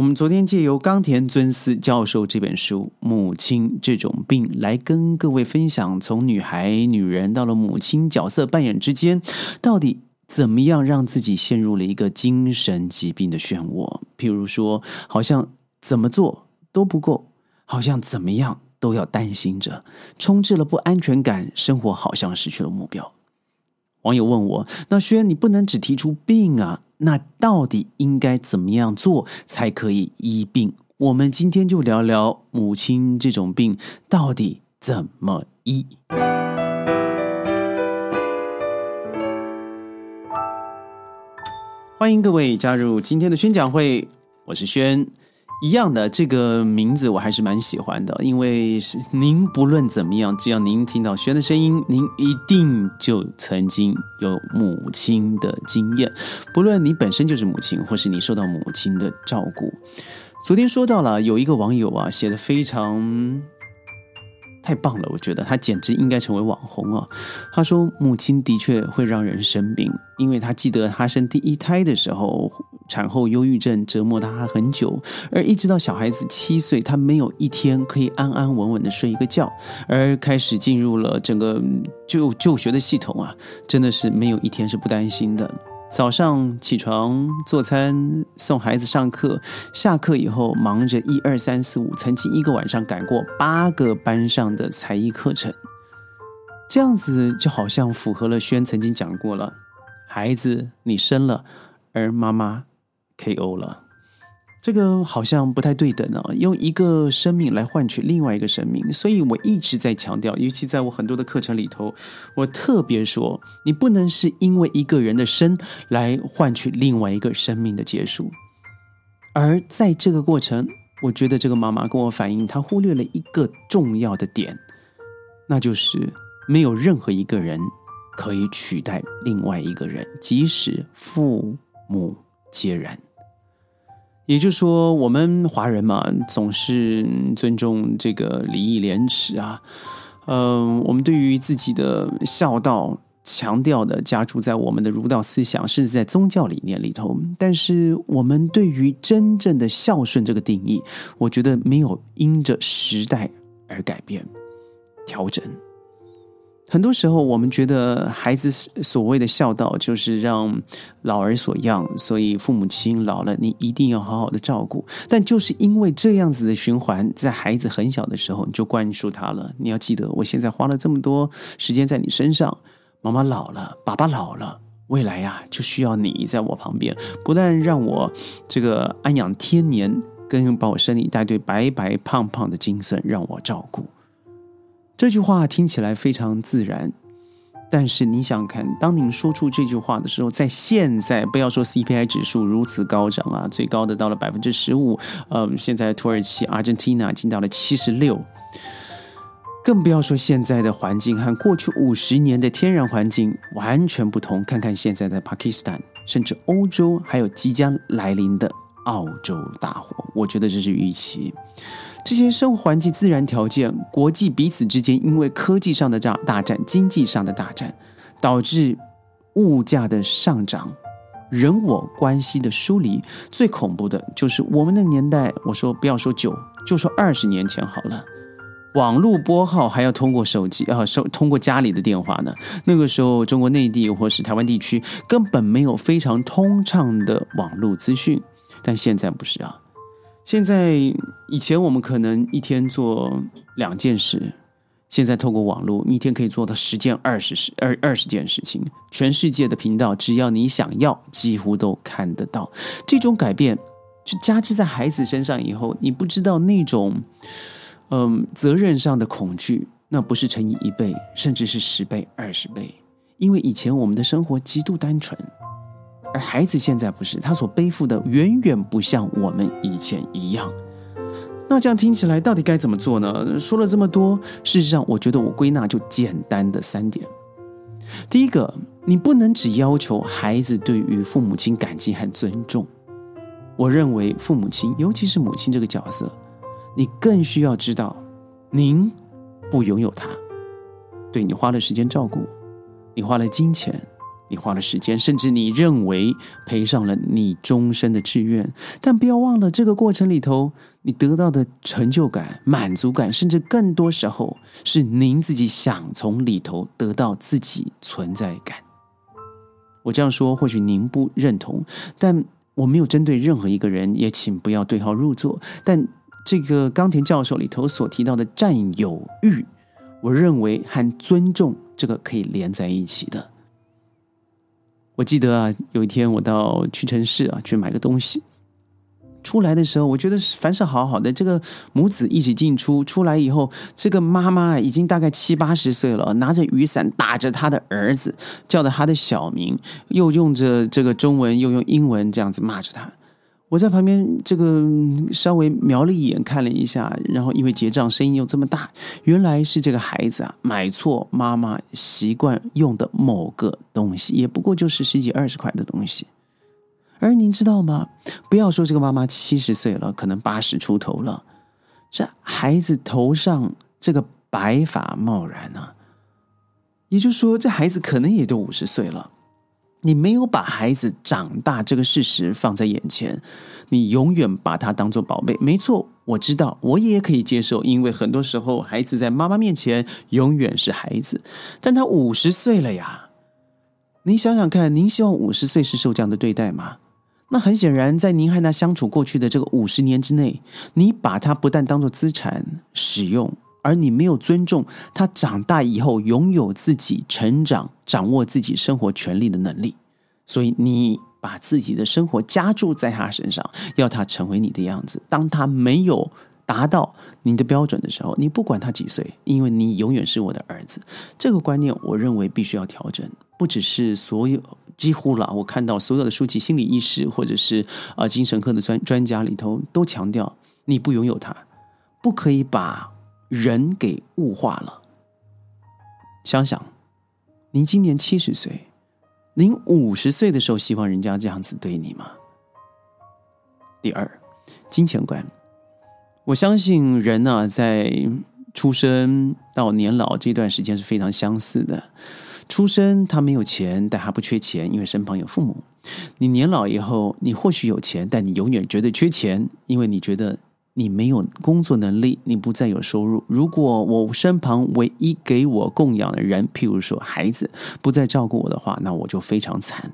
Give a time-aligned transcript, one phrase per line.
[0.00, 9.20] 我们昨天借由冈田尊司教授这本书《母亲这种病》来跟各位分享，从女孩、女人到了母亲角色扮演之间，
[9.60, 14.00] 到底怎么样让自己陷入了一个精神疾病的漩涡？
[14.16, 15.50] 譬如说，好像
[15.82, 17.26] 怎么做都不够，
[17.66, 19.84] 好像怎么样都要担心着，
[20.18, 23.12] 充斥了不安全感，生活好像失去了目标。
[24.00, 26.80] 网友问我：“那轩，你不能只提出病啊？
[27.02, 35.86] 那到底应该怎么样做才可以医病？”我们今天就聊聊母亲这种病到底怎么医。
[41.98, 44.06] 欢迎各位加入今天的宣讲会，
[44.46, 45.06] 我是轩。
[45.62, 56.10] 一样的这个名字我还是蛮喜欢的，因为是您不论怎么样，只要您听到轩的声音，您一定就曾经有母亲的经验。
[56.54, 59.70] 不论你本身就是母亲，或是你受到母亲的照顾。
[60.46, 63.42] 昨天说到了有一个网友啊，写的非常。
[64.62, 67.08] 太棒了，我觉得他简直应该成为网红哦。
[67.52, 72.50] 他说，母亲的确会让人生病，因为他记得他生第一胎的时候，
[72.88, 75.00] 产后忧郁症折磨他很久，
[75.30, 79.50] 而一直到小孩子七岁，他没有一天可以安安稳稳的睡一个觉，
[79.88, 81.62] 而开始进入了整个
[82.06, 83.34] 就就学的系统啊，
[83.66, 85.50] 真的是没有一天是不担心的。
[85.90, 89.42] 早上起床做餐送孩子上课，
[89.74, 95.52] 下课以后忙着一二三四五，曾经一个晚上赶过八个班上的才艺课程，
[96.68, 99.54] 这样子就好像符合了轩曾经讲过了，
[100.06, 101.44] 孩子你生了，
[101.92, 102.66] 而妈妈
[103.16, 103.56] K.O.
[103.56, 103.89] 了。
[104.62, 106.22] 这个好像不太对等啊！
[106.34, 111.94] 用一个生命来换取另外一个生命，所以我一直在强调，尤其在我很多的课程里头，
[112.34, 115.56] 我特别说，你不能是因为一个人的生
[115.88, 118.30] 来换取另外一个生命的结束。
[119.34, 120.68] 而在这个过程，
[121.02, 124.54] 我觉得这个妈妈跟我反映，她忽略了一个重要的点，
[125.48, 126.12] 那就是
[126.46, 127.58] 没有任何一个人
[128.18, 131.56] 可以取代另外一个人，即使父
[131.88, 132.14] 母
[132.52, 132.98] 皆然。
[134.30, 137.04] 也就是说，我们华人嘛，总是
[137.34, 139.60] 尊重这个礼义廉耻啊。
[140.28, 147.20] 嗯，我们对于自己的孝道强调的加注在我们的儒道思想，甚至在宗教理念里头。
[147.36, 150.80] 但是，我们对于真正的孝顺这个定义，
[151.18, 153.28] 我觉得没有因着时代
[153.66, 154.24] 而改变、
[155.08, 155.42] 调整。
[156.72, 158.48] 很多时候，我们觉得孩子
[158.80, 160.62] 所谓的孝道，就是让
[161.02, 164.86] 老儿所养，所以父母亲老了，你一定要好好的照顾。
[165.08, 169.52] 但就是因为这样子的循环，在孩子很小的时候，你就灌输他了。
[169.58, 172.56] 你要记得，我现在花了这么多时间在你身上，
[173.02, 178.08] 妈妈老了，爸爸老了，未来呀，就需要你在我旁边，不但让我
[178.46, 183.86] 这个安养天年，更把我生一大堆白白胖胖的精神让我照顾。
[185.00, 186.92] 这句话听起来非常自然，
[187.70, 195.00] 但是你想看，当您说出这句话的时候，在现在不要说 CPI 指数如此高涨啊，最高的到了百分之十五，
[195.30, 198.22] 嗯，现在土耳其、阿根廷已经到了七十六，
[199.64, 204.44] 更不要说现在的环境和过去五十年的天然环境完全不同。
[204.44, 208.52] 看看现在的巴基斯坦，甚至欧洲，还有即将来临的
[208.90, 211.32] 澳洲大火，我觉得这是预期。
[212.04, 217.72] 这些生活环境、自然条件、国际彼此之间因为科技上的大大战、经济上的大战，
[218.20, 218.76] 导致
[219.34, 220.72] 物价的上涨、
[221.30, 223.00] 人我关系的疏离。
[223.30, 226.36] 最恐怖的就是我们那个年代，我说不要说九，
[226.66, 228.04] 就说二十年前好了，
[228.74, 232.32] 网络拨号还要通过手机啊，手通过家里的电话呢。
[232.64, 238.20] 那个时候，中国内地或是台湾地区根本没有非常通畅的网络资讯，
[238.62, 239.60] 但现在不是啊。
[240.24, 240.74] 现在
[241.28, 243.20] 以前我们可能一天做
[243.56, 244.32] 两件事，
[244.88, 248.62] 现在透过网络，一天可以做到十件、二十事二二十件事情。
[248.90, 252.50] 全世界的频道，只要你想要，几乎都看得到。
[252.86, 253.56] 这种改变，
[254.04, 257.02] 就加之在孩子身上以后，你不知道那种，
[257.90, 262.74] 嗯，责任上的恐惧，那不是乘以一倍，甚至是十倍、二十倍。
[263.16, 265.18] 因为以前我们的生活极度单纯。
[266.12, 270.50] 而孩子现在不是，他所背负的远远不像我们以前一样。
[271.48, 273.38] 那这样听起来，到底该怎么做呢？
[273.38, 277.04] 说了这么多，事实上，我觉得我归纳就简单的三点。
[278.08, 278.54] 第一个，
[278.84, 282.66] 你不能只要求孩子对于父母亲感激和尊重。
[283.56, 286.10] 我认为，父母亲，尤其是母亲这个角色，
[286.76, 287.96] 你更需要知道，
[288.50, 288.90] 您
[289.50, 290.08] 不拥有他，
[291.12, 292.24] 对你花了时间照顾，
[292.94, 293.74] 你花了金钱。
[294.30, 296.14] 你花了时间，甚至你认为
[296.46, 298.50] 赔上了你终身的志愿。
[298.80, 308.58] 但不要忘了，这个过程里头，你得到的成就感、满足感，甚至更多时候是您自己想从里头得到自己存在感。
[309.82, 311.64] 我这样说，或许您不认同，
[311.98, 312.24] 但
[312.54, 315.40] 我没有针对任何一个人，也请不要对号入座。
[315.64, 315.88] 但
[316.24, 319.44] 这个冈田教授里头所提到的占有欲，
[320.02, 323.29] 我认为和尊重这个可以连在一起的。
[324.96, 328.22] 我记得啊，有一天我到屈臣氏啊去买个东西，
[329.22, 331.40] 出来的时候，我觉得凡是好好的，这个
[331.72, 338.14] 母子一起进出，出来以后，这个妈妈已经大概七八十岁了，拿着雨伞打着他的儿子，
[338.46, 339.58] 叫着他的小名，
[339.88, 342.90] 又用着这个中文，又用英文这样子骂着他。
[343.50, 344.64] 我在旁边这个
[345.12, 348.70] 稍微瞄了一眼，看了一下，然后因为结账声音又这么大，
[349.02, 356.06] 原来是这个孩子啊买错妈妈习惯用的某个东西，也不过就是十几二十块的东西。
[357.00, 357.88] 而您知道吗？
[358.30, 361.24] 不要说这个妈妈七十岁了，可能八十出头了，
[361.90, 365.74] 这孩子头上这个白发贸然啊，
[366.88, 369.10] 也就是说，这孩子可能也都五十岁了。
[369.82, 373.22] 你没有把孩子长大这个事实放在眼前，
[373.70, 375.36] 你永远把他当做宝贝。
[375.40, 381.20] 没错，我知道，我也可以接受，因为很多时候孩子在妈妈面前永远是孩子，
[381.60, 383.06] 但他五十岁了呀。
[384.04, 386.76] 你想想看，您希望五十岁是受这样的对待吗？
[387.32, 390.42] 那很显然，在您和他相处过去的这个五十年之内，
[390.74, 392.44] 你把他不但当做资产
[392.74, 393.32] 使用。
[393.62, 394.64] 而你没有尊重
[394.94, 399.74] 他长大以后拥有自己成长、掌握自己生活权利的能力，
[400.24, 403.44] 所以你把自己的生活加注在他身上，
[403.76, 405.02] 要他成为你的样子。
[405.08, 406.10] 当他没有
[406.46, 410.80] 达到你的标准的时候，你不管他几岁，因为你永远是我的儿子。
[411.18, 413.08] 这个观念，我认为必须要调整。
[413.38, 414.40] 不只是所有，
[414.76, 417.66] 几乎了，我看到所有的书籍、心理医师或者是
[417.96, 421.36] 啊精神科的专专家里头，都强调你不拥有他，
[422.02, 422.90] 不可以把。
[423.30, 424.82] 人给物化了。
[426.24, 426.60] 想想，
[427.52, 428.66] 您今年七十岁，
[429.34, 432.10] 您五十岁的时候，希望人家这样子对你吗？
[433.80, 434.20] 第二，
[434.68, 435.24] 金钱观。
[436.24, 437.92] 我相信人呢，在
[438.52, 441.84] 出生到年老这段时间是非常相似的。
[442.48, 445.62] 出生他没有钱，但还不缺钱，因为身旁有父母。
[446.18, 450.36] 你年老以后，你或许有钱，但你永远觉得缺钱，因为你觉得。
[450.74, 453.24] 你没有工作能力，你不再有收入。
[453.26, 457.50] 如果我身旁唯一给我供养的人，譬如说孩子，
[457.82, 459.92] 不再照顾我的话，那我就非常惨。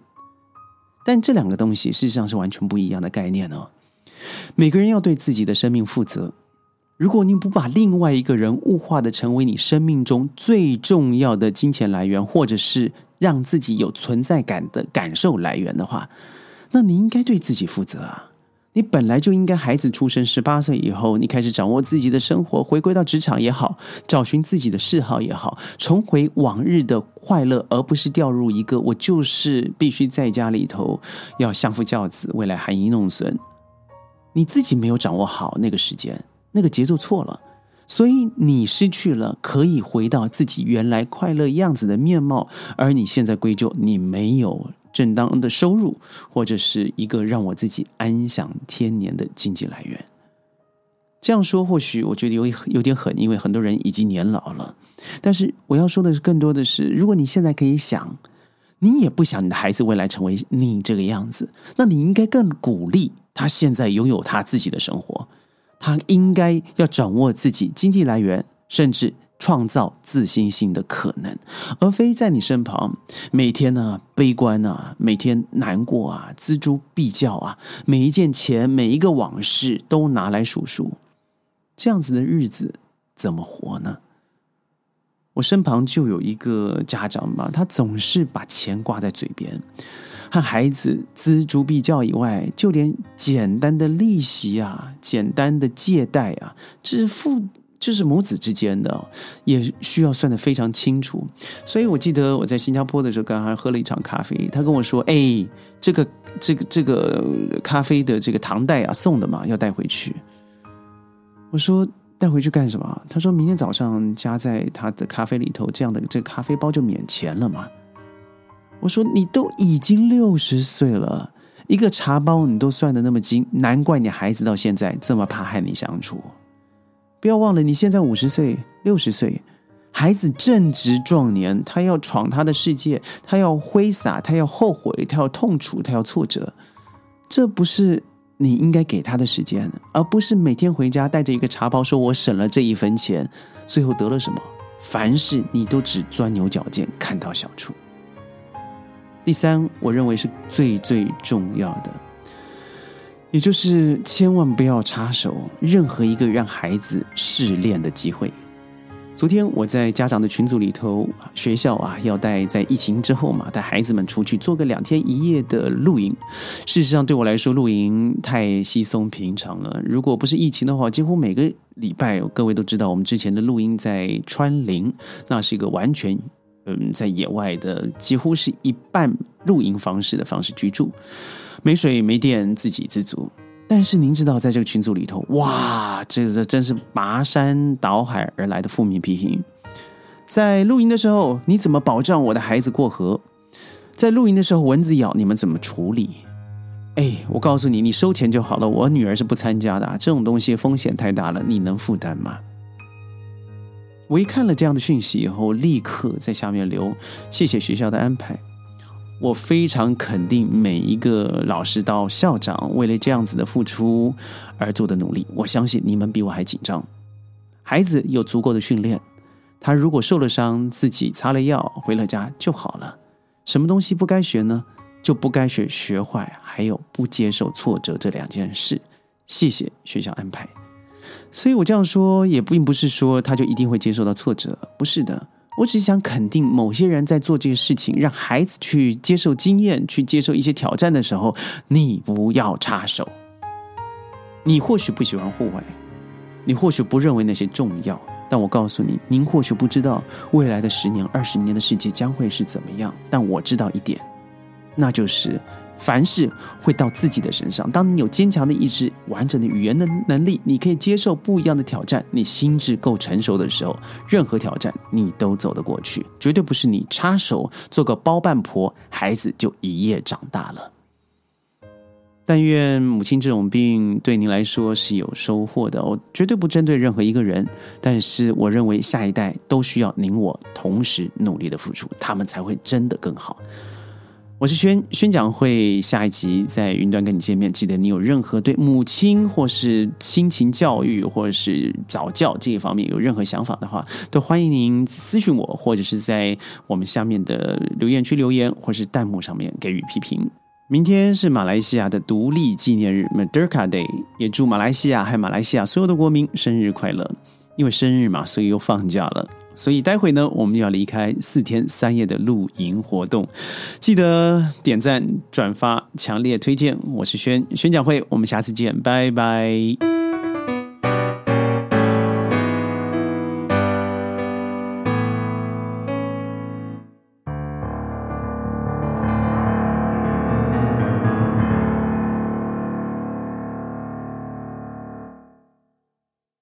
[1.04, 3.68] 但这两个东西事实上是完全不一样的概念哦。
[4.54, 6.32] 每个人要对自己的生命负责。
[6.96, 16.08] 如果你不把另外一个人物化的成为你生命中最重要的金钱来源，或者是让自己有存在感的感受来源的话，
[16.72, 18.30] 那你应该对自己负责啊。
[18.76, 31.00] 你本来就应该，孩子出生十八岁以后，你开始掌握自己的生活，回归到职场也好，找寻自己的嗜好也好，重回往日的快乐，而不是掉入一个我就是必须在家里头
[31.38, 33.38] 要相夫教子，未来含饴弄孙。
[34.34, 37.40] 你自己没有掌握好那个时间，那个节奏错了，
[37.86, 42.46] 所以你失去了可以回到自己原来快乐样子的面貌，
[42.76, 44.68] 而你现在归咎你没有。
[44.96, 45.94] 正当的收入，
[46.30, 50.02] 或者是一个让我自己安享天年的经济来源。
[51.20, 54.74] 这样说或许我觉得有有点狠，因为很多人已经年老了。
[55.20, 58.16] 但是我要说的是，更多的是，如果你现在可以想，
[58.78, 65.28] 你也不想你的孩子未来成为你这个样子，那你应该更鼓励他现在拥有他自己的生活，
[65.78, 69.12] 他应该要掌握自己经济来源，甚至。
[69.38, 71.38] 创造自信心的可能，
[71.78, 72.96] 而非在你身旁
[73.30, 80.92] 每天呢悲观啊，每天难过啊，锱铢必较啊，每一件钱、每一个往事都拿来数数，
[81.76, 82.74] 这样子的日子
[83.14, 83.98] 怎么活呢？
[85.34, 89.62] 我身旁就有一个家长吧，他总是把钱挂在嘴边，
[90.30, 97.44] 和孩子锱铢必较以外，就连简单的利息啊、简单的借贷啊，支付。
[97.78, 99.08] 就是母子之间的，
[99.44, 101.26] 也需要算得非常清楚。
[101.64, 105.46] 所以我记得我在新加坡的时候，刚刚喝了一场咖啡，他跟我说：“哎，
[105.80, 106.06] 这个
[106.40, 107.22] 这个这个
[107.62, 110.16] 咖啡的这个糖袋啊，送的嘛，要带回去。”
[111.52, 111.86] 我说
[112.18, 117.68] ：“带回去干什么？”他说明天早上加在他的咖啡里头，这样的这咖啡包就免钱了嘛。
[118.80, 121.32] 我说：“你都已经六十岁了，
[121.66, 126.22] 一个茶包你都算的那么精，难怪你孩子到现在这么怕和你相处。”
[127.26, 129.42] 不要忘了，你现在五十岁、六十岁，
[129.90, 136.52] 孩子正值壮年，他要闯他的世界，他要挥洒，他要后悔，他要痛楚，他要挫折。
[137.28, 138.00] 这不是
[138.36, 143.28] 你应该给他的时间，而不是每天回家带着一个茶包，说我省了这一分钱，
[143.66, 144.40] 最后得了什么？
[144.80, 147.72] 凡事你都只钻牛角尖，看到小处。
[149.24, 151.90] 第三，我认为是最最重要的，
[153.30, 158.32] 也就是千万不要插手任何一个让孩子试炼的机会。
[159.14, 166.14] 昨天我在家长的群组里头，学校啊要带在疫情之后嘛，带孩子们出去做个两天一夜的露营。
[166.66, 169.80] 事实上，对我来说，露营太稀松平常了。
[169.82, 174.92] 如果不是疫情的话，几乎每个礼拜，各位都知道，我们之前的露营在川林，
[175.28, 176.18] 那是一个完全
[176.66, 179.12] 嗯在野外的，几乎是一半
[179.44, 180.90] 露营方式的方式居住，
[181.62, 183.30] 没水没电，自给自足。
[183.68, 189.42] 但是您知道，在这个群组里头，哇，这这真是拔山倒海而来的负面批评。
[190.26, 193.20] 在露营的时候，你怎么保障我的孩子过河？
[193.94, 196.10] 在露营的时候，蚊子咬，你们怎么处理？
[196.96, 198.68] 哎，我告诉你，你收钱就好了。
[198.68, 202.38] 我女儿是不参加的，这种东西风险太大了，你能负担吗？
[204.08, 206.94] 我一看了这样的讯息以后，立刻在下面留
[207.30, 208.38] 谢谢学校的安排。
[209.18, 214.14] 我非常肯定每一个老师到校长为了这样子的付出
[214.58, 215.26] 而做的努力。
[215.34, 216.86] 我相信你们比我还紧张。
[217.62, 219.00] 孩子有足够的训练，
[219.58, 222.98] 他如果受了伤，自己擦了药回了家就好了。
[223.44, 224.64] 什么东西不该学呢？
[225.02, 228.80] 就不该学学坏，还有不接受挫折这两件事。
[229.26, 230.46] 谢谢学校安排。
[231.32, 235.26] 所以我这样说也并不是说他就一定会接受到挫折，不是的。
[235.58, 241.34] 我只是想肯定，某些人在做这个事情，让孩子去接受经验，去接受一些挑战的时候，
[241.68, 243.08] 你不要插手。
[244.44, 245.64] 你或许不喜欢户外，
[246.44, 247.98] 你或许不认为那些重要，
[248.28, 252.94] 但我告诉你，您或许不知道未来的十年、二十年的世界将会是怎么样。
[253.08, 253.98] 但我知道一点，
[254.74, 255.40] 那就是。
[255.78, 256.30] 凡事
[256.60, 257.70] 会到自己的身上。
[257.70, 262.04] 当你有坚强的意志、完整的语言的能力，你可以接受不一样的挑战。
[262.10, 263.78] 你心智够成熟的时候，
[264.08, 266.04] 任何挑战你都走得过去。
[266.18, 270.72] 绝对不是你插手做个包办婆，孩子就一夜长大了。
[272.28, 275.80] 但愿母亲这种病对您来说是有收获的。
[275.84, 277.46] 我绝对不针对任何一个人，
[277.80, 283.36] 但是我认为下一代都需要您我同时努力的付出，他们才会真的更好。
[284.38, 300.30] 我是宣宣讲会下一集在云端跟你见面，记得你有任何对母亲或是亲情教育或者是早教这一方面有任何想法的话，都欢迎您私信我，或者是在我们下面的留言区留言，或是弹幕上面给予批评。
[300.68, 303.86] 明天是马来西亚的独立纪念日 （Merdeka Day），
[304.18, 307.10] 也祝马来西亚和马来西亚所有的国民生日快乐。
[307.56, 309.26] 因为生日嘛，所以又放假了。
[309.56, 313.26] 所以待会呢，我们要离开四天三夜的露营活动，
[313.80, 316.78] 记得点赞、转发、强烈推荐。
[316.94, 319.95] 我是轩轩讲会，我们下次见，拜拜。